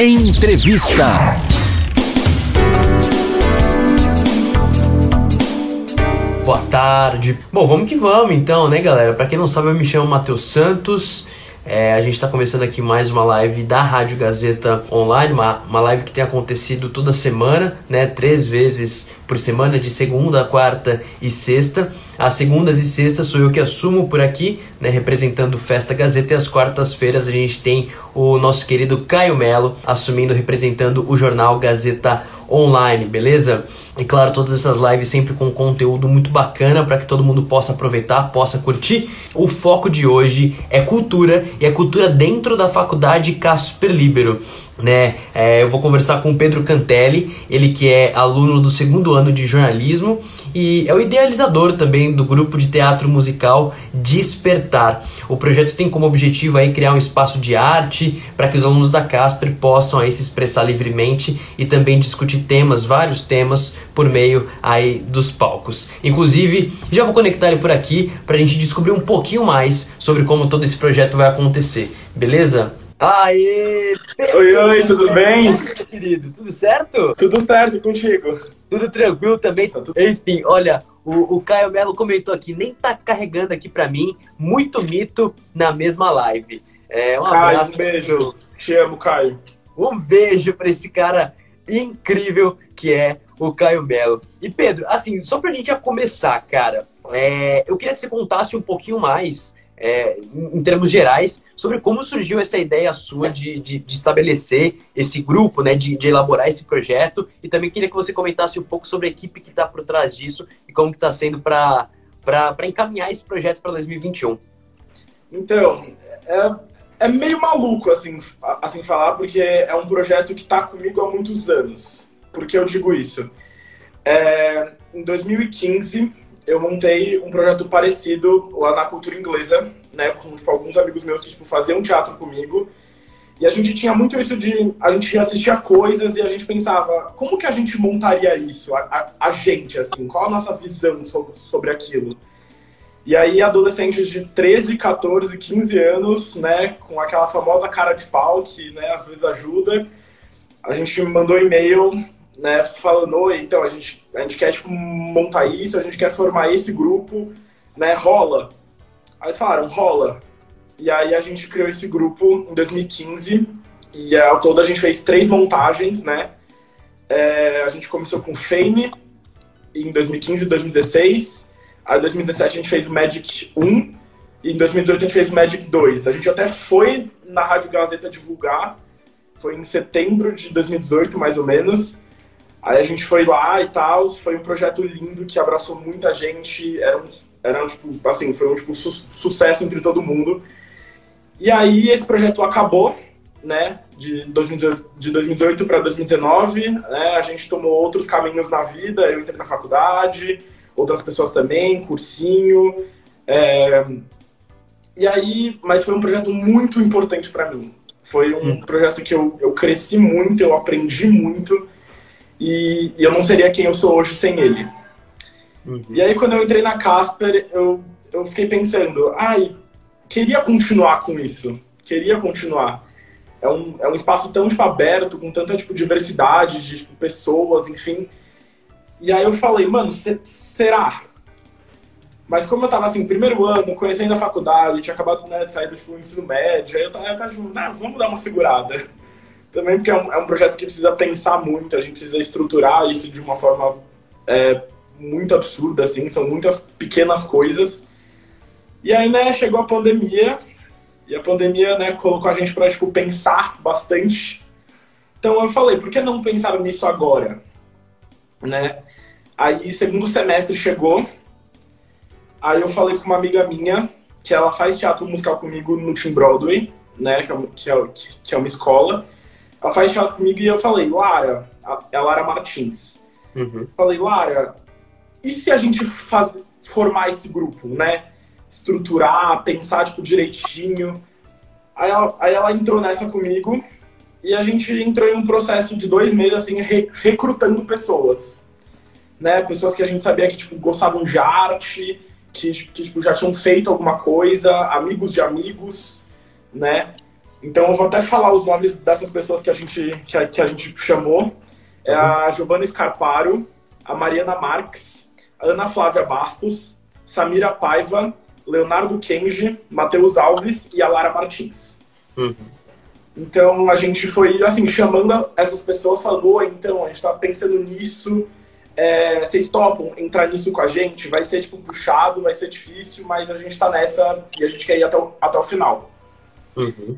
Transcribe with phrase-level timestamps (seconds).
[0.00, 1.34] Entrevista.
[6.44, 7.36] Boa tarde.
[7.52, 9.12] Bom, vamos que vamos então, né, galera?
[9.12, 11.26] Para quem não sabe, eu me chamo Matheus Santos.
[11.70, 15.80] É, a gente está começando aqui mais uma live da Rádio Gazeta Online, uma, uma
[15.82, 18.06] live que tem acontecido toda semana, né?
[18.06, 21.92] Três vezes por semana, de segunda, quarta e sexta.
[22.18, 26.36] As segundas e sextas sou eu que assumo por aqui, né, representando Festa Gazeta, e
[26.36, 32.14] as quartas-feiras a gente tem o nosso querido Caio Melo assumindo, representando o jornal Gazeta
[32.14, 32.37] Online,
[33.04, 33.64] beleza?
[33.98, 37.72] E claro, todas essas lives sempre com conteúdo muito bacana para que todo mundo possa
[37.72, 39.10] aproveitar, possa curtir.
[39.34, 44.40] O foco de hoje é cultura e é cultura dentro da faculdade Casper Libero
[44.82, 45.16] né?
[45.34, 49.32] É, eu vou conversar com o Pedro Cantelli, ele que é aluno do segundo ano
[49.32, 50.20] de jornalismo
[50.54, 55.04] e é o idealizador também do grupo de teatro musical Despertar.
[55.28, 58.90] O projeto tem como objetivo aí criar um espaço de arte para que os alunos
[58.90, 64.48] da Casper possam aí se expressar livremente e também discutir temas, vários temas por meio
[64.62, 65.90] aí dos palcos.
[66.02, 70.24] Inclusive, já vou conectar ele por aqui para a gente descobrir um pouquinho mais sobre
[70.24, 71.94] como todo esse projeto vai acontecer.
[72.16, 72.87] Beleza?
[73.00, 73.94] Aê!
[74.34, 75.56] Oi, oi, tudo bem?
[75.86, 77.14] Querido, tudo certo?
[77.16, 78.40] Tudo certo contigo?
[78.68, 79.68] Tudo tranquilo também.
[79.68, 80.00] Tá tudo...
[80.00, 84.82] Enfim, olha, o, o Caio Melo comentou aqui, nem tá carregando aqui para mim, muito
[84.82, 86.60] mito na mesma live.
[86.90, 87.74] É, um Caio, abraço.
[87.74, 88.34] um beijo.
[88.56, 89.38] Te amo, Caio.
[89.76, 91.36] Um beijo para esse cara
[91.68, 94.20] incrível que é o Caio Melo.
[94.42, 98.56] E Pedro, assim, só pra gente já começar, cara, é, eu queria que você contasse
[98.56, 103.78] um pouquinho mais é, em, termos gerais, sobre como surgiu essa ideia sua de, de,
[103.78, 107.28] de estabelecer esse grupo, né, de, de, elaborar esse projeto.
[107.42, 110.16] E também queria que você comentasse um pouco sobre a equipe que está por trás
[110.16, 111.88] disso e como está sendo para
[112.64, 114.38] encaminhar esse projeto para 2021.
[115.30, 115.86] Então,
[116.26, 116.54] é,
[117.00, 118.18] é meio maluco assim,
[118.62, 122.06] assim falar, porque é um projeto que está comigo há muitos anos.
[122.32, 123.30] Por que eu digo isso?
[124.04, 126.12] É, em 2015
[126.48, 131.22] eu montei um projeto parecido lá na cultura inglesa, né, com tipo, alguns amigos meus
[131.22, 132.68] que tipo, faziam teatro comigo.
[133.38, 134.72] E a gente tinha muito isso de.
[134.80, 138.74] A gente assistia coisas e a gente pensava, como que a gente montaria isso?
[138.74, 142.16] A, a, a gente, assim, qual a nossa visão sobre, sobre aquilo?
[143.06, 148.42] E aí, adolescentes de 13, 14, 15 anos, né, com aquela famosa cara de pau
[148.42, 149.86] que, né, às vezes ajuda,
[150.64, 152.04] a gente mandou e-mail
[152.38, 156.52] né, falando, então, a gente, a gente quer tipo, montar isso, a gente quer formar
[156.52, 157.32] esse grupo,
[157.76, 158.48] né, rola.
[159.20, 160.22] Aí eles falaram, rola.
[160.78, 163.48] E aí a gente criou esse grupo em 2015,
[163.92, 166.30] e ao todo a gente fez três montagens, né,
[167.08, 168.92] é, a gente começou com Fame
[169.74, 171.50] em 2015 e 2016,
[171.84, 173.94] aí em 2017 a gente fez o Magic 1,
[174.44, 176.06] e em 2018 a gente fez o Magic 2.
[176.06, 178.78] A gente até foi na Rádio Gazeta divulgar,
[179.34, 181.96] foi em setembro de 2018, mais ou menos,
[182.68, 186.78] Aí a gente foi lá e tal, foi um projeto lindo que abraçou muita gente,
[186.82, 187.04] era um,
[187.42, 190.42] era um tipo, assim, foi um tipo, su sucesso entre todo mundo.
[191.40, 192.94] E aí esse projeto acabou,
[193.42, 199.00] né, de 2018, de 2018 para 2019, né, a gente tomou outros caminhos na vida,
[199.06, 200.38] eu entrei na faculdade,
[200.76, 202.84] outras pessoas também, cursinho,
[203.26, 203.86] é...
[204.94, 207.74] e aí, mas foi um projeto muito importante para mim.
[208.02, 208.60] Foi um hum.
[208.60, 211.66] projeto que eu, eu cresci muito, eu aprendi muito,
[212.40, 214.66] e, e eu não seria quem eu sou hoje sem ele.
[215.66, 215.82] Uhum.
[215.90, 217.82] E aí, quando eu entrei na Casper, eu,
[218.12, 219.54] eu fiquei pensando, ai,
[220.08, 222.86] queria continuar com isso, queria continuar.
[223.40, 227.68] É um, é um espaço tão tipo, aberto, com tanta tipo, diversidade de tipo, pessoas,
[227.68, 228.08] enfim.
[229.00, 231.02] E aí eu falei, mano, será?
[232.26, 235.68] Mas como eu tava assim, primeiro ano, conhecendo a faculdade, tinha acabado né, de sair
[235.68, 238.88] do tipo, ensino médio, aí eu tava, eu tava tipo, ah, vamos dar uma segurada.
[239.58, 242.88] Também porque é um, é um, projeto que precisa pensar muito, a gente precisa estruturar
[242.88, 243.78] isso de uma forma
[244.24, 244.62] é,
[245.00, 247.82] muito absurda, assim, são muitas pequenas coisas.
[248.84, 250.38] E aí, né, chegou a pandemia,
[251.08, 254.46] e a pandemia, né, colocou a gente para tipo, pensar bastante.
[255.18, 257.42] Então eu falei, por que não pensar nisso agora?
[258.40, 258.78] Né?
[259.36, 261.04] Aí, segundo semestre chegou,
[262.40, 263.90] aí eu falei com uma amiga minha,
[264.22, 267.88] que ela faz teatro musical comigo no Team Broadway, né, que é, que é,
[268.22, 269.04] que é uma escola,
[269.62, 271.50] ela faz teatro comigo e eu falei, Lara,
[271.92, 273.00] é a Lara Martins.
[273.34, 273.66] Uhum.
[273.76, 274.56] Falei, Lara,
[275.22, 278.04] e se a gente faz, formar esse grupo, né?
[278.48, 281.02] Estruturar, pensar, tipo, direitinho.
[281.74, 283.62] Aí ela, aí ela entrou nessa comigo
[284.22, 288.46] e a gente entrou em um processo de dois meses, assim, re, recrutando pessoas.
[289.20, 289.42] Né?
[289.42, 292.00] Pessoas que a gente sabia que, tipo, gostavam de arte,
[292.32, 295.98] que, que tipo, já tinham feito alguma coisa, amigos de amigos,
[296.52, 296.92] né?
[297.42, 300.40] Então eu vou até falar os nomes dessas pessoas que a gente, que a, que
[300.40, 301.34] a gente chamou.
[301.84, 303.48] É a Giovanna Scarparo,
[303.84, 305.08] a Mariana Marques,
[305.38, 306.76] a Ana Flávia Bastos,
[307.06, 308.12] Samira Paiva,
[308.46, 311.78] Leonardo Kenji, Matheus Alves e a Lara Martins.
[312.16, 312.34] Uhum.
[313.16, 318.28] Então a gente foi assim chamando essas pessoas, falando, então a gente está pensando nisso,
[318.76, 321.08] é, vocês topam entrar nisso com a gente?
[321.08, 324.64] Vai ser tipo puxado, vai ser difícil, mas a gente está nessa e a gente
[324.64, 325.90] quer ir até o, até o final.
[326.56, 326.96] Uhum.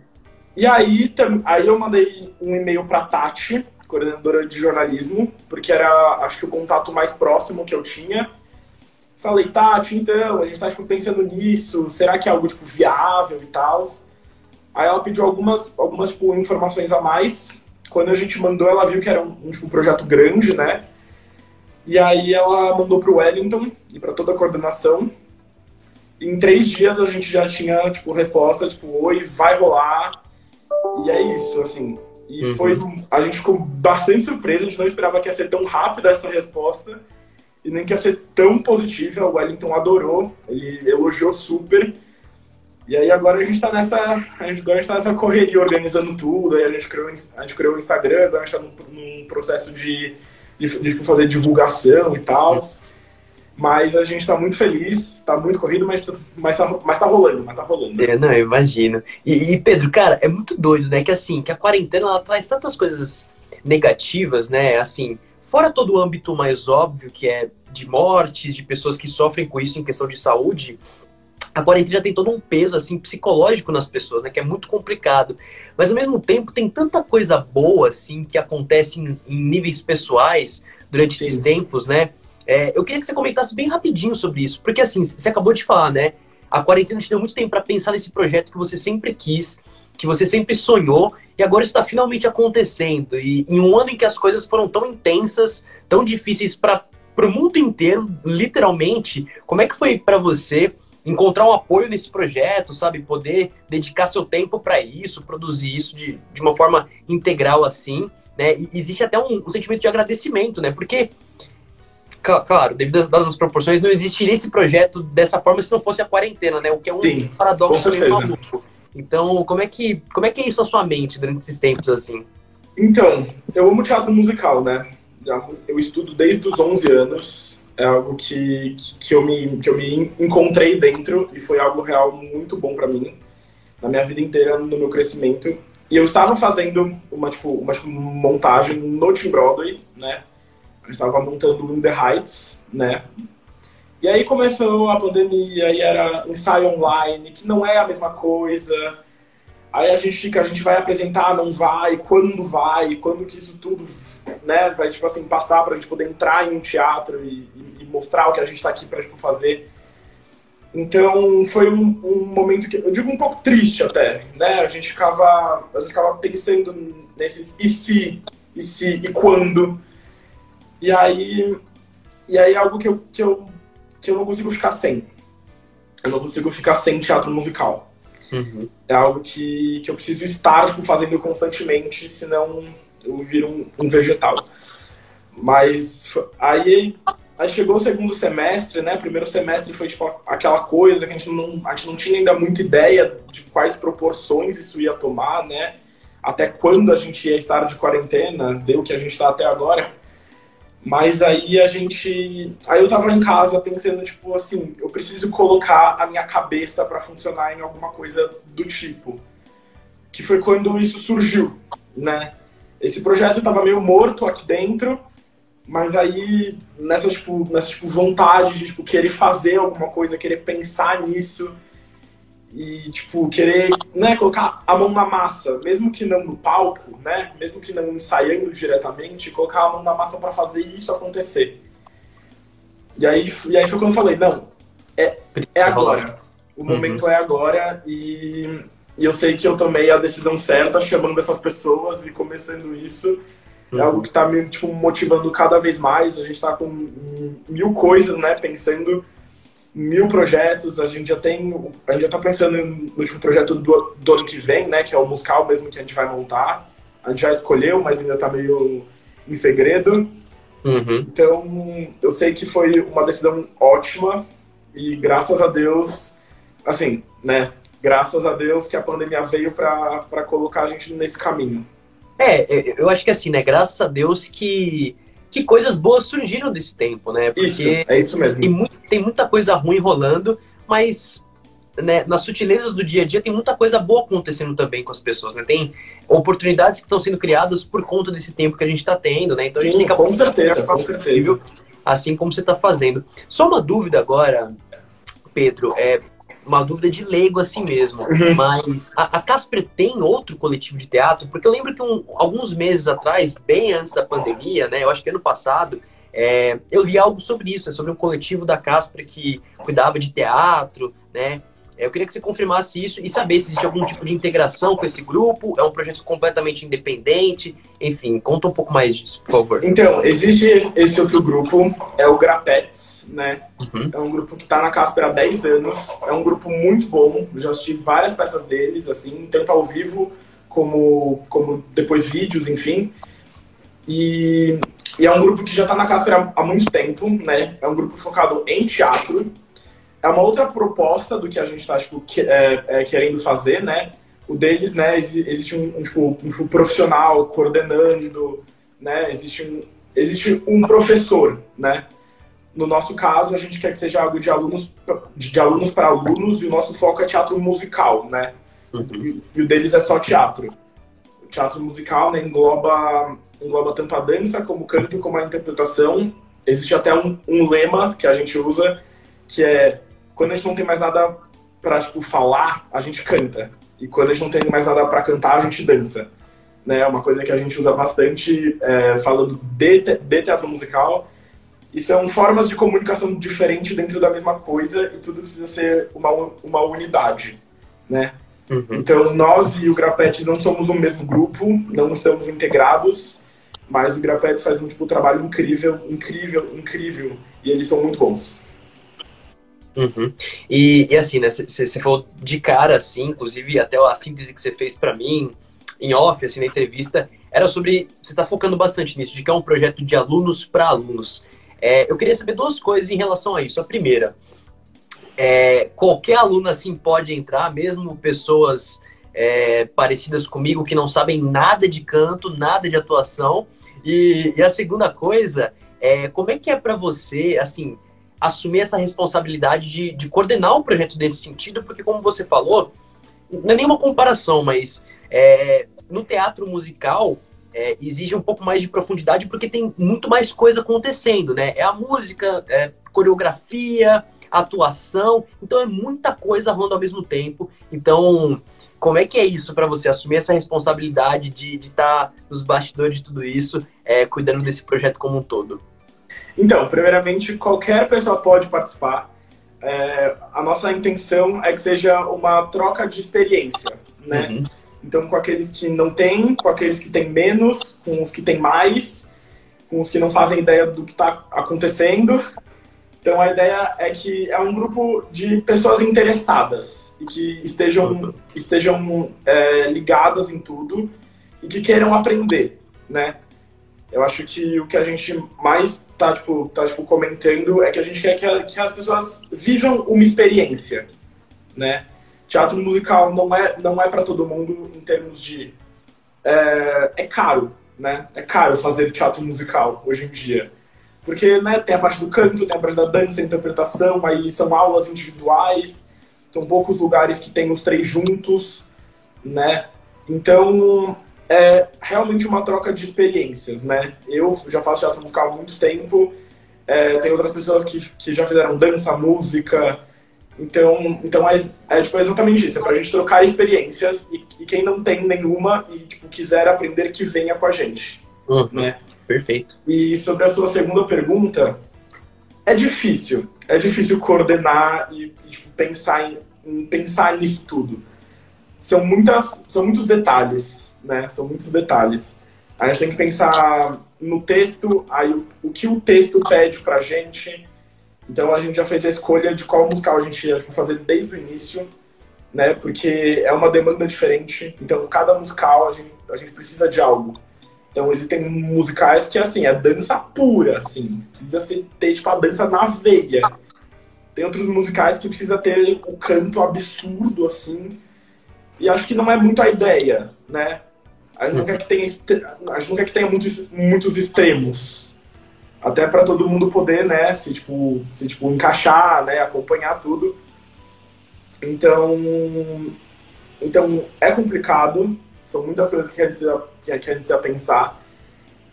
[0.57, 1.13] E aí,
[1.45, 6.49] aí eu mandei um e-mail para Tati, coordenadora de jornalismo, porque era acho que o
[6.49, 8.31] contato mais próximo que eu tinha.
[9.19, 13.39] Falei, Tati, então, a gente está tipo, pensando nisso, será que é algo tipo, viável
[13.43, 13.85] e tal?
[14.75, 17.51] Aí ela pediu algumas, algumas tipo, informações a mais.
[17.91, 20.85] Quando a gente mandou, ela viu que era um, um, tipo, projeto grande, né?
[21.87, 25.11] E aí ela mandou para o Wellington e para toda a coordenação.
[26.21, 30.20] Em três dias a gente já tinha tipo resposta, tipo, oi, vai rolar.
[31.05, 31.99] E é isso, assim.
[32.29, 32.55] E uhum.
[32.55, 32.79] foi.
[33.11, 36.29] A gente ficou bastante surpreso, a gente não esperava que ia ser tão rápida essa
[36.29, 37.01] resposta.
[37.65, 39.27] E nem que ia ser tão positiva.
[39.27, 41.93] O Wellington adorou, ele elogiou super.
[42.91, 43.97] E aí agora a gente está nessa,
[44.39, 47.43] a gente, agora a gente tá nessa correria organizando tudo, aí a gente criou, a
[47.43, 50.15] gente criou o Instagram, agora a gente está num, num, processo de,
[50.59, 52.59] de, de, fazer divulgação e tal.
[53.61, 57.45] Mas a gente está muito feliz, está muito corrido, mas, mas, tá, mas tá rolando,
[57.45, 58.03] mas tá rolando.
[58.03, 59.03] É, não, eu imagino.
[59.25, 61.05] E, e, Pedro, cara, é muito doido, né?
[61.05, 63.27] Que assim, que a quarentena ela traz tantas coisas
[63.63, 64.79] negativas, né?
[64.79, 69.47] Assim, fora todo o âmbito mais óbvio, que é de mortes, de pessoas que sofrem
[69.47, 70.79] com isso em questão de saúde,
[71.55, 75.37] a quarentena tem todo um peso assim psicológico nas pessoas, né, que é muito complicado.
[75.77, 80.63] Mas ao mesmo tempo tem tanta coisa boa assim que acontece em, em níveis pessoais
[80.91, 81.27] durante Sim.
[81.27, 82.11] esses tempos, né?
[82.51, 85.63] É, eu queria que você comentasse bem rapidinho sobre isso, porque assim, você acabou de
[85.63, 86.15] falar, né?
[86.51, 89.57] A quarentena te deu muito tempo para pensar nesse projeto que você sempre quis,
[89.97, 93.17] que você sempre sonhou, e agora está finalmente acontecendo.
[93.17, 96.85] E em um ano em que as coisas foram tão intensas, tão difíceis para
[97.17, 100.73] o mundo inteiro, literalmente, como é que foi para você
[101.07, 103.01] encontrar um apoio nesse projeto, sabe?
[103.01, 108.59] Poder dedicar seu tempo para isso, produzir isso de, de uma forma integral assim, né?
[108.59, 110.73] E existe até um, um sentimento de agradecimento, né?
[110.73, 111.11] Porque,
[112.23, 116.05] claro, devido às, às proporções, não existiria esse projeto dessa forma se não fosse a
[116.05, 116.71] quarentena, né?
[116.71, 118.63] O que é um Sim, paradoxo meio maluco.
[118.95, 121.89] Então, como é, que, como é que é isso na sua mente durante esses tempos
[121.89, 122.25] assim?
[122.77, 124.91] Então, eu amo teatro musical, né?
[125.69, 130.11] Eu estudo desde os 11 anos, é algo que, que, eu me, que eu me
[130.19, 133.15] encontrei dentro e foi algo real muito bom para mim,
[133.81, 135.57] na minha vida inteira, no meu crescimento.
[135.91, 140.23] E eu estava fazendo uma, tipo, uma tipo, montagem no Team Broadway, né?
[140.85, 143.05] Eu estava montando In The Heights, né?
[144.03, 148.75] E aí começou a pandemia e era ensaio online, que não é a mesma coisa.
[149.73, 153.59] Aí a gente fica, a gente vai apresentar, não vai, quando vai, quando que isso
[153.59, 153.85] tudo,
[154.43, 157.49] né, vai, tipo assim, passar pra gente poder entrar em um teatro e,
[157.79, 159.71] e mostrar o que a gente tá aqui pra tipo, fazer.
[160.75, 164.89] Então, foi um, um, momento que, eu digo um pouco triste até, né, a gente
[164.89, 168.23] ficava, a gente ficava pensando nesses e se,
[168.57, 169.81] e se, e quando.
[170.81, 171.57] E aí,
[172.29, 173.49] e aí é algo que eu, que eu,
[174.01, 175.05] que eu não consigo ficar sem.
[176.03, 177.93] Eu não consigo ficar sem teatro musical.
[178.33, 178.69] Uhum.
[178.89, 182.65] É algo que, que eu preciso estar tipo, fazendo constantemente, senão
[183.05, 184.47] eu viro um, um vegetal.
[185.37, 186.97] Mas aí,
[187.39, 188.97] aí chegou o segundo semestre, né?
[188.97, 192.33] Primeiro semestre foi tipo aquela coisa que a gente não, a gente não tinha ainda
[192.35, 195.75] muita ideia de quais proporções isso ia tomar, né?
[196.23, 199.91] Até quando a gente ia estar de quarentena, deu que a gente está até agora.
[200.85, 202.57] Mas aí a gente.
[202.67, 207.01] Aí eu tava em casa pensando, tipo, assim, eu preciso colocar a minha cabeça para
[207.01, 209.21] funcionar em alguma coisa do tipo.
[210.11, 211.57] Que foi quando isso surgiu,
[211.97, 212.35] né?
[212.81, 214.99] Esse projeto tava meio morto aqui dentro,
[215.67, 221.07] mas aí nessa, tipo, nessa tipo, vontade de tipo, querer fazer alguma coisa, querer pensar
[221.07, 221.55] nisso
[222.53, 227.33] e, tipo, querer, né, colocar a mão na massa, mesmo que não no palco, né,
[227.39, 231.63] mesmo que não ensaiando diretamente, colocar a mão na massa para fazer isso acontecer.
[232.99, 234.49] E aí, e aí foi quando eu falei, não,
[234.97, 235.19] é,
[235.55, 236.17] é agora.
[236.57, 237.11] O momento uhum.
[237.11, 238.61] é agora e,
[238.99, 243.21] e eu sei que eu tomei a decisão certa chamando essas pessoas e começando isso.
[243.73, 243.81] É uhum.
[243.81, 246.19] É algo que está me tipo, motivando cada vez mais.
[246.19, 246.67] A gente está com
[247.49, 249.05] mil coisas, né, pensando
[249.75, 251.55] mil projetos, a gente já tem,
[251.87, 254.95] a gente já tá pensando no último projeto do, do ano que vem, né, que
[254.95, 256.71] é o musical mesmo que a gente vai montar.
[257.03, 258.85] A gente já escolheu, mas ainda tá meio
[259.27, 260.09] em segredo.
[260.65, 260.99] Uhum.
[261.07, 264.27] Então, eu sei que foi uma decisão ótima
[264.75, 266.15] e graças a Deus,
[266.67, 271.67] assim, né, graças a Deus que a pandemia veio para colocar a gente nesse caminho.
[272.19, 273.43] É, é, eu acho que assim, né?
[273.43, 274.95] Graças a Deus que,
[275.31, 277.31] que coisas boas surgiram desse tempo, né?
[277.31, 278.41] Porque isso, é isso mesmo.
[278.41, 281.23] Tem, muito, tem muita coisa ruim rolando, mas
[281.81, 285.01] né, nas sutilezas do dia a dia tem muita coisa boa acontecendo também com as
[285.01, 285.43] pessoas, né?
[285.45, 285.73] Tem
[286.09, 289.47] oportunidades que estão sendo criadas por conta desse tempo que a gente está tendo, né?
[289.47, 291.41] Então Sim, a gente tem que com certeza, com certeza.
[291.85, 293.05] assim como você está fazendo.
[293.29, 294.53] Só uma dúvida agora,
[295.33, 296.01] Pedro, é
[296.51, 298.35] uma dúvida de leigo assim mesmo, uhum.
[298.35, 301.29] mas a, a Casper tem outro coletivo de teatro?
[301.29, 304.83] Porque eu lembro que um, alguns meses atrás, bem antes da pandemia, né?
[304.83, 305.81] Eu acho que ano passado,
[306.13, 310.11] é, eu li algo sobre isso, né, sobre um coletivo da Casper que cuidava de
[310.11, 311.41] teatro, né?
[311.81, 314.77] É, eu queria que você confirmasse isso e saber se existe algum tipo de integração
[314.77, 319.33] com esse grupo, é um projeto completamente independente, enfim, conta um pouco mais disso, por
[319.33, 319.65] favor.
[319.65, 323.41] Então, existe esse outro grupo, é o Grapets, né?
[323.73, 323.91] Uhum.
[323.93, 327.27] É um grupo que está na Casper há 10 anos, é um grupo muito bom,
[327.35, 330.13] já assisti várias peças deles, assim, tanto ao vivo
[330.51, 332.93] como, como depois vídeos, enfim.
[333.89, 334.61] E,
[334.99, 337.57] e é um grupo que já está na Casper há, há muito tempo, né?
[337.63, 339.33] É um grupo focado em teatro,
[340.03, 343.63] é uma outra proposta do que a gente está tipo, que, é, é, querendo fazer,
[343.63, 343.93] né?
[344.27, 348.43] O deles, né, existe um, um, tipo, um tipo, profissional coordenando,
[348.81, 349.11] né?
[349.11, 349.61] Existe um,
[349.95, 351.87] existe um professor, né?
[352.55, 354.71] No nosso caso, a gente quer que seja algo de alunos
[355.17, 358.33] de alunos para alunos e o nosso foco é teatro musical, né?
[358.73, 358.87] Uhum.
[358.93, 360.53] E, e, o deles é só teatro.
[361.23, 366.13] O teatro musical né, engloba, engloba tanto a dança como o canto como a interpretação.
[366.47, 368.81] Existe até um, um lema que a gente usa
[369.29, 369.81] que é
[370.21, 371.17] quando a gente não tem mais nada
[371.63, 373.51] para tipo, falar, a gente canta.
[373.81, 376.11] E quando a gente não tem mais nada para cantar, a gente dança.
[376.67, 376.81] Né?
[376.81, 381.11] É uma coisa que a gente usa bastante é, falando de, de teatro musical.
[381.73, 386.11] E são formas de comunicação diferentes dentro da mesma coisa e tudo precisa ser uma,
[386.45, 387.39] uma unidade,
[387.89, 388.13] né?
[388.51, 388.67] Uhum.
[388.73, 393.19] Então, nós e o Grapete não somos o mesmo grupo, não estamos integrados,
[393.71, 398.39] mas o Grapete faz um tipo, trabalho incrível, incrível, incrível, e eles são muito bons.
[399.81, 400.13] Uhum.
[400.49, 404.53] E, e, assim, né, você falou de cara, assim, inclusive até a síntese que você
[404.53, 405.33] fez para mim,
[405.81, 409.35] em off, assim, na entrevista, era sobre, você tá focando bastante nisso, de que é
[409.35, 411.25] um projeto de alunos para alunos.
[411.61, 413.61] É, eu queria saber duas coisas em relação a isso.
[413.61, 414.15] A primeira,
[415.17, 418.79] é, qualquer aluno, assim, pode entrar, mesmo pessoas
[419.15, 423.47] é, parecidas comigo, que não sabem nada de canto, nada de atuação.
[423.83, 427.79] E, e a segunda coisa, é, como é que é para você, assim,
[428.21, 432.73] assumir essa responsabilidade de, de coordenar um projeto nesse sentido, porque como você falou,
[433.31, 437.17] não é nenhuma comparação, mas é, no teatro musical
[437.55, 441.55] é, exige um pouco mais de profundidade porque tem muito mais coisa acontecendo, né?
[441.57, 447.51] É a música, é coreografia, atuação, então é muita coisa rolando ao mesmo tempo.
[447.73, 448.41] Então,
[448.79, 452.97] como é que é isso para você assumir essa responsabilidade de estar tá nos bastidores
[452.97, 455.61] de tudo isso, é, cuidando desse projeto como um todo?
[456.37, 459.11] Então, primeiramente, qualquer pessoa pode participar.
[459.63, 464.29] É, a nossa intenção é que seja uma troca de experiência, né?
[464.29, 464.45] Uhum.
[464.83, 468.39] Então, com aqueles que não têm, com aqueles que têm menos, com os que têm
[468.39, 469.11] mais,
[469.69, 472.19] com os que não fazem ideia do que está acontecendo.
[473.01, 479.11] Então, a ideia é que é um grupo de pessoas interessadas e que estejam, estejam
[479.25, 480.91] é, ligadas em tudo
[481.43, 483.17] e que queiram aprender, né?
[483.93, 487.79] Eu acho que o que a gente mais tá, tipo, tá, tipo, comentando é que
[487.79, 490.89] a gente quer que, a, que as pessoas vivam uma experiência,
[491.55, 491.85] né?
[492.27, 495.53] Teatro musical não é, não é para todo mundo em termos de...
[496.25, 498.09] É, é caro, né?
[498.15, 500.51] É caro fazer teatro musical hoje em dia.
[501.05, 504.55] Porque né, tem a parte do canto, tem a parte da dança, interpretação, aí são
[504.55, 505.87] aulas individuais,
[506.31, 508.65] são poucos lugares que tem os três juntos,
[509.23, 509.67] né?
[510.09, 510.97] Então,
[511.31, 513.95] é realmente uma troca de experiências, né?
[514.09, 516.13] Eu já faço teatro musical há muito tempo,
[516.67, 519.79] é, tem outras pessoas que, que já fizeram dança, música,
[520.37, 524.65] então, então é, é tipo, exatamente isso, é pra gente trocar experiências e, e, quem
[524.65, 528.03] não tem nenhuma e tipo, quiser aprender, que venha com a gente.
[528.27, 528.49] Uhum.
[528.51, 528.77] Né?
[529.07, 529.57] Perfeito.
[529.69, 531.61] E sobre a sua segunda pergunta,
[532.45, 533.29] é difícil.
[533.47, 537.83] É difícil coordenar e, e tipo, pensar, em, em pensar nisso tudo.
[538.61, 541.09] São, muitas, são muitos detalhes né?
[541.09, 542.17] São muitos detalhes.
[542.59, 546.81] A gente tem que pensar no texto, aí o, o que o texto pede pra
[546.81, 547.49] gente.
[548.09, 551.15] Então a gente já fez a escolha de qual musical a gente ia fazer desde
[551.15, 551.69] o início,
[552.33, 552.55] né?
[552.55, 554.55] Porque é uma demanda diferente.
[554.61, 557.21] Então cada musical a gente, a gente precisa de algo.
[557.71, 561.01] Então existem musicais que assim, é dança pura, assim.
[561.11, 563.23] Precisa ser, ter tipo a dança na veia.
[564.15, 567.79] tem outros musicais que precisa ter o um canto absurdo, assim.
[568.61, 570.61] E acho que não é muito a ideia, né?
[571.17, 574.91] A gente não quer que tenha, a gente não quer que tenha muitos, muitos extremos.
[575.63, 580.17] Até para todo mundo poder, né, se tipo, se tipo encaixar, né, acompanhar tudo.
[581.43, 581.99] Então,
[583.41, 587.81] então é complicado, são muitas coisas que a gente precisa, a pensar,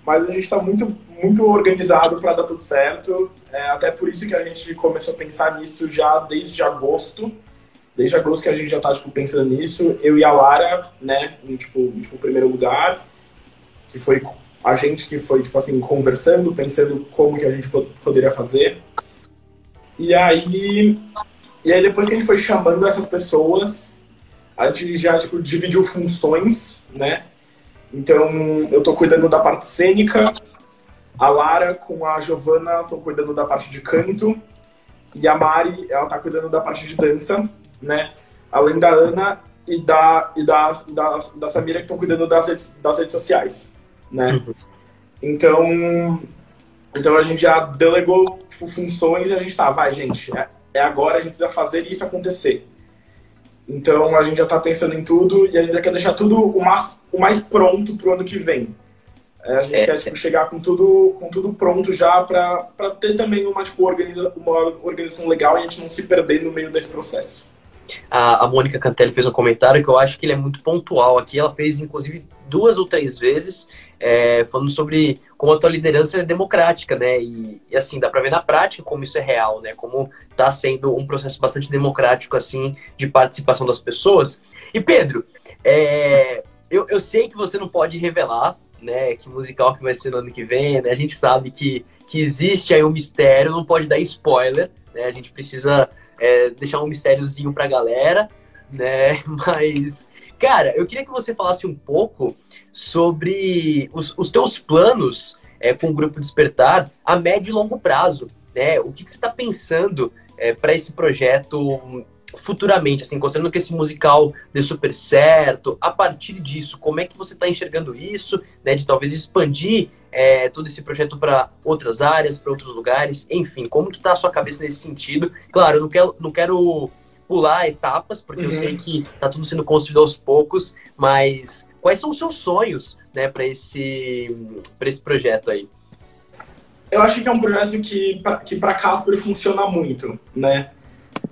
[0.05, 3.29] mas a gente está muito, muito organizado para dar tudo certo.
[3.51, 7.31] É, até por isso que a gente começou a pensar nisso já desde agosto.
[7.97, 9.97] Desde agosto que a gente já está tipo, pensando nisso.
[10.03, 13.03] Eu e a Lara, né, em tipo, em, tipo, primeiro lugar,
[13.87, 14.21] que foi
[14.63, 17.69] a gente que foi tipo assim conversando, pensando como que a gente
[18.03, 18.77] poderia fazer.
[19.97, 20.99] E aí,
[21.65, 23.99] e aí depois que a gente foi chamando essas pessoas,
[24.55, 27.25] a gente já tipo dividiu funções, né?
[27.91, 30.33] Então, eu tô cuidando da parte cênica,
[31.17, 34.39] a Lara com a Giovana estão cuidando da parte de canto,
[35.15, 37.43] e a Mari, ela tá cuidando da parte de dança,
[37.81, 38.11] né?
[38.51, 42.73] Além da Ana e da, e da, da, da Samira que estão cuidando das redes,
[42.81, 43.73] das redes sociais,
[44.11, 44.33] né?
[44.33, 44.53] Uhum.
[45.21, 46.21] Então,
[46.95, 50.81] então a gente já delegou tipo, funções e a gente tá, vai gente, é, é
[50.81, 52.67] agora, a gente precisa fazer isso acontecer.
[53.67, 56.41] Então a gente já está pensando em tudo e a gente já quer deixar tudo
[56.41, 58.73] o mais, o mais pronto para o ano que vem.
[59.43, 59.85] É, a gente é.
[59.85, 64.31] quer tipo, chegar com tudo, com tudo pronto já para ter também uma, tipo, organiza,
[64.35, 67.45] uma organização legal e a gente não se perder no meio desse processo.
[68.09, 71.17] A, a Mônica Cantelli fez um comentário que eu acho que ele é muito pontual
[71.17, 71.39] aqui.
[71.39, 73.67] Ela fez, inclusive, duas ou três vezes,
[73.99, 77.21] é, falando sobre como a tua liderança é democrática, né?
[77.21, 79.73] E, e, assim, dá para ver na prática como isso é real, né?
[79.75, 84.41] Como está sendo um processo bastante democrático, assim, de participação das pessoas.
[84.73, 85.25] E Pedro,
[85.63, 90.11] é, eu, eu sei que você não pode revelar, né, que musical que vai ser
[90.11, 90.91] no ano que vem, né?
[90.91, 95.03] A gente sabe que, que existe aí um mistério, não pode dar spoiler, né?
[95.05, 98.27] A gente precisa é, deixar um mistériozinho pra galera,
[98.71, 99.21] né?
[99.45, 100.07] Mas
[100.39, 102.35] Cara, eu queria que você falasse um pouco
[102.71, 108.27] sobre os, os teus planos é, com o Grupo Despertar a médio e longo prazo.
[108.55, 108.79] Né?
[108.79, 113.73] O que, que você está pensando é, para esse projeto futuramente, assim, considerando que esse
[113.73, 118.75] musical dê super certo, a partir disso, como é que você está enxergando isso, né,
[118.75, 123.89] de talvez expandir é, todo esse projeto para outras áreas, para outros lugares, enfim, como
[123.89, 125.31] que está a sua cabeça nesse sentido?
[125.51, 126.89] Claro, eu não quero, não quero
[127.27, 128.51] pular etapas, porque uhum.
[128.51, 132.97] eu sei que tá tudo sendo construído aos poucos, mas quais são os seus sonhos,
[133.13, 134.27] né, para esse
[134.81, 135.69] esse projeto aí?
[136.89, 140.71] Eu acho que é um projeto que pra, que para Casper funciona muito, né?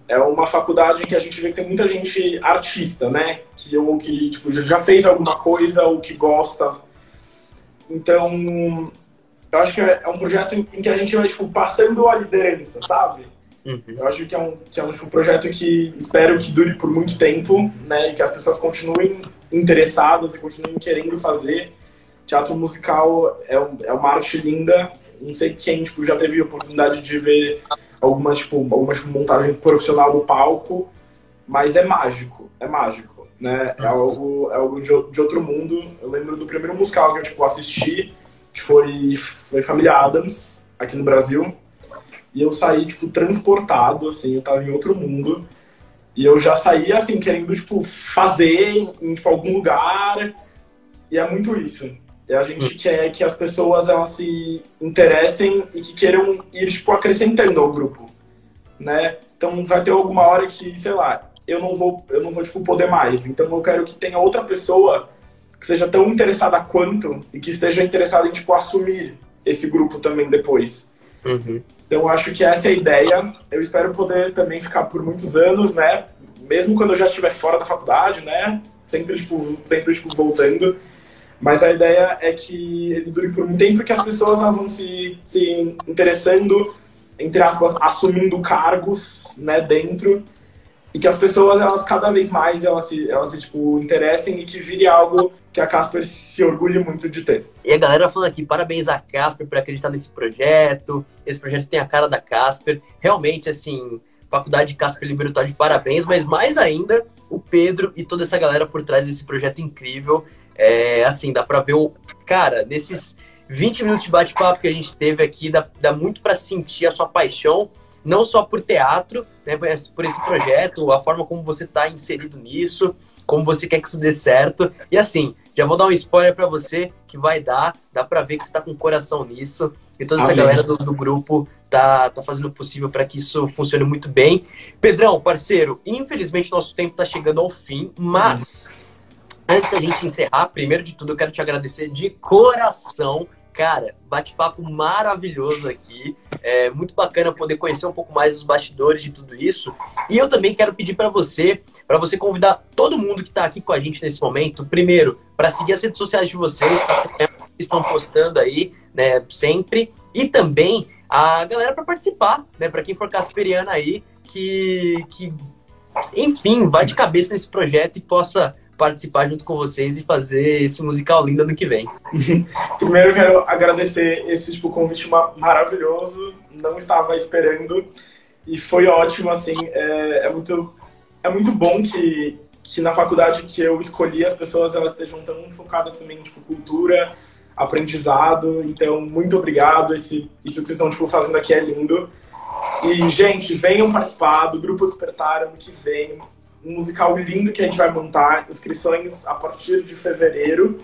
[0.08, 3.42] É uma faculdade em que a gente vê que tem muita gente artista, né?
[3.56, 6.74] Que ou que tipo já fez alguma coisa ou que gosta.
[7.90, 8.32] Então,
[9.52, 12.80] eu acho que é um projeto em que a gente vai tipo passando a liderança,
[12.82, 13.26] sabe?
[13.66, 13.82] Uhum.
[13.88, 16.92] Eu acho que é, um, que é um, tipo, projeto que espero que dure por
[16.92, 18.12] muito tempo, né?
[18.12, 19.20] E que as pessoas continuem
[19.52, 21.72] interessadas e continuem querendo fazer.
[22.28, 24.92] Teatro musical é, é uma arte linda.
[25.20, 27.64] Não sei quem tipo, já teve a oportunidade de ver
[28.06, 30.90] alguma, tipo, alguma tipo, montagem profissional no palco,
[31.48, 33.28] mas é mágico, é mágico.
[33.40, 33.76] Né?
[33.78, 35.84] É algo, é algo de, de outro mundo.
[36.02, 38.14] Eu lembro do primeiro musical que eu tipo, assisti,
[38.54, 41.54] que foi, foi Família Adams, aqui no Brasil
[42.36, 45.48] e eu saí, tipo, transportado, assim, eu tava em outro mundo.
[46.14, 50.36] E eu já saí, assim, querendo, tipo, fazer em tipo, algum lugar.
[51.10, 51.90] E é muito isso.
[52.28, 56.92] E a gente quer que as pessoas, elas se interessem e que queiram ir, tipo,
[56.92, 58.10] acrescentando ao grupo,
[58.80, 59.18] né?
[59.38, 62.62] Então vai ter alguma hora que, sei lá, eu não vou, eu não vou, tipo,
[62.62, 63.28] poder mais.
[63.28, 65.10] Então eu quero que tenha outra pessoa
[65.60, 70.30] que seja tão interessada quanto e que esteja interessada em, tipo, assumir esse grupo também
[70.30, 70.90] depois.
[71.24, 71.62] Uhum.
[71.86, 73.34] Então acho que essa é a ideia.
[73.52, 76.06] Eu espero poder também ficar por muitos anos, né?
[76.42, 78.62] Mesmo quando eu já estiver fora da faculdade, né?
[78.84, 80.78] Sempre, tipo, sempre tipo, voltando.
[81.40, 84.70] Mas a ideia é que ele dure por um tempo que as pessoas elas vão
[84.70, 86.74] se, se interessando,
[87.20, 90.24] entre aspas, assumindo cargos né, dentro
[90.94, 94.46] e que as pessoas elas cada vez mais elas se, elas se tipo interessem e
[94.46, 97.46] que vire algo que a Casper se orgulhe muito de ter.
[97.64, 101.06] E a galera falando aqui, parabéns a Casper por acreditar nesse projeto.
[101.26, 102.82] Esse projeto tem a cara da Casper.
[103.00, 108.24] Realmente, assim, Faculdade Casper Libero tá de parabéns, mas mais ainda o Pedro e toda
[108.24, 110.26] essa galera por trás desse projeto incrível.
[110.56, 111.92] É, assim, dá pra ver o.
[112.26, 113.16] Cara, nesses
[113.48, 116.92] 20 minutos de bate-papo que a gente teve aqui, dá, dá muito para sentir a
[116.92, 117.70] sua paixão
[118.06, 122.96] não só por teatro, né, por esse projeto, a forma como você está inserido nisso.
[123.26, 124.72] como você quer que isso dê certo.
[124.92, 128.38] E assim, já vou dar um spoiler para você que vai dar, dá para ver
[128.38, 129.74] que você tá com coração nisso.
[130.00, 130.46] E toda essa Amém.
[130.46, 134.46] galera do, do, grupo tá, tá fazendo o possível para que isso funcione muito bem.
[134.80, 138.70] Pedrão, parceiro, infelizmente nosso tempo tá chegando ao fim, mas
[139.48, 144.62] antes da gente encerrar, primeiro de tudo eu quero te agradecer de coração Cara, bate-papo
[144.62, 146.16] maravilhoso aqui.
[146.44, 149.74] É muito bacana poder conhecer um pouco mais os bastidores de tudo isso.
[150.10, 153.62] E eu também quero pedir para você, para você convidar todo mundo que está aqui
[153.62, 157.30] com a gente nesse momento, primeiro, para seguir as redes sociais de vocês, para que
[157.58, 163.08] estão postando aí, né, sempre, e também a galera para participar, né, para quem for
[163.08, 165.34] casperiana aí, que, que,
[166.14, 170.82] enfim, vai de cabeça nesse projeto e possa participar junto com vocês e fazer esse
[170.84, 171.88] musical lindo ano que vem.
[172.78, 177.86] Primeiro eu quero agradecer esse tipo, convite maravilhoso, não estava esperando.
[178.46, 180.74] E foi ótimo, assim, é, é, muito,
[181.24, 185.52] é muito bom que, que na faculdade que eu escolhi as pessoas elas estejam tão
[185.52, 187.12] focadas também em tipo, cultura,
[187.58, 192.10] aprendizado, então muito obrigado, esse, isso que vocês estão tipo, fazendo aqui é lindo.
[192.84, 196.20] E, gente, venham participar do Grupo Despertar ano que vem
[196.66, 200.80] um musical lindo que a gente vai montar, inscrições a partir de fevereiro.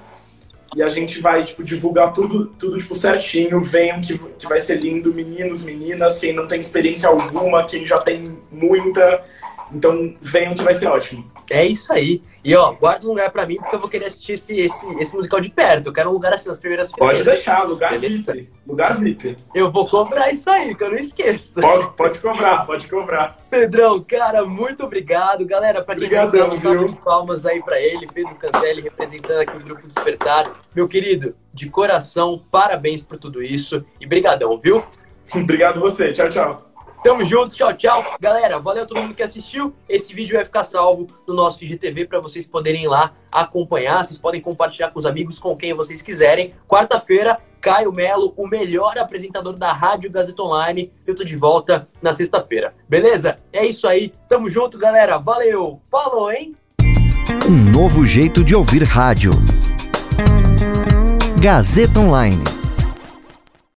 [0.74, 3.60] E a gente vai, tipo, divulgar tudo, tudo tipo, certinho.
[3.60, 8.00] Venham que, que vai ser lindo, meninos, meninas, quem não tem experiência alguma, quem já
[8.00, 9.26] tem muita.
[9.74, 11.30] Então venham que vai ser ótimo.
[11.50, 12.22] É isso aí.
[12.44, 15.16] E ó, guarda um lugar pra mim, porque eu vou querer assistir esse, esse, esse
[15.16, 15.88] musical de perto.
[15.88, 16.92] Eu quero um lugar assim nas primeiras.
[16.92, 18.50] Pode deixar, lugar VIP.
[18.66, 19.38] Lugar VIP.
[19.54, 21.62] Eu vou cobrar isso aí, que eu não esqueço.
[21.62, 23.38] Pode, pode cobrar, pode cobrar.
[23.50, 25.46] Pedrão, cara, muito obrigado.
[25.46, 29.56] Galera, pra quem Obrigadão, não salve de palmas aí pra ele, Pedro Cantelli, representando aqui
[29.56, 30.52] o Grupo Despertar.
[30.76, 33.86] Meu querido, de coração, parabéns por tudo isso.
[34.00, 34.84] E brigadão, viu?
[35.36, 36.12] Obrigado você.
[36.12, 36.71] Tchau, tchau.
[37.04, 38.16] Tamo junto, tchau, tchau.
[38.20, 39.74] Galera, valeu todo mundo que assistiu.
[39.90, 44.06] Esse vídeo vai ficar salvo no nosso IGTV para vocês poderem ir lá acompanhar.
[44.06, 46.54] Vocês podem compartilhar com os amigos, com quem vocês quiserem.
[46.68, 50.94] Quarta-feira, Caio Melo, o melhor apresentador da Rádio Gazeta Online.
[51.08, 52.76] Eu tô de volta na sexta-feira.
[52.88, 53.40] Beleza?
[53.52, 54.14] É isso aí.
[54.30, 55.18] Tamo junto, galera.
[55.18, 55.82] Valeu.
[55.90, 56.56] Falou, hein?
[57.50, 59.32] Um novo jeito de ouvir rádio.
[61.40, 62.61] Gazeta Online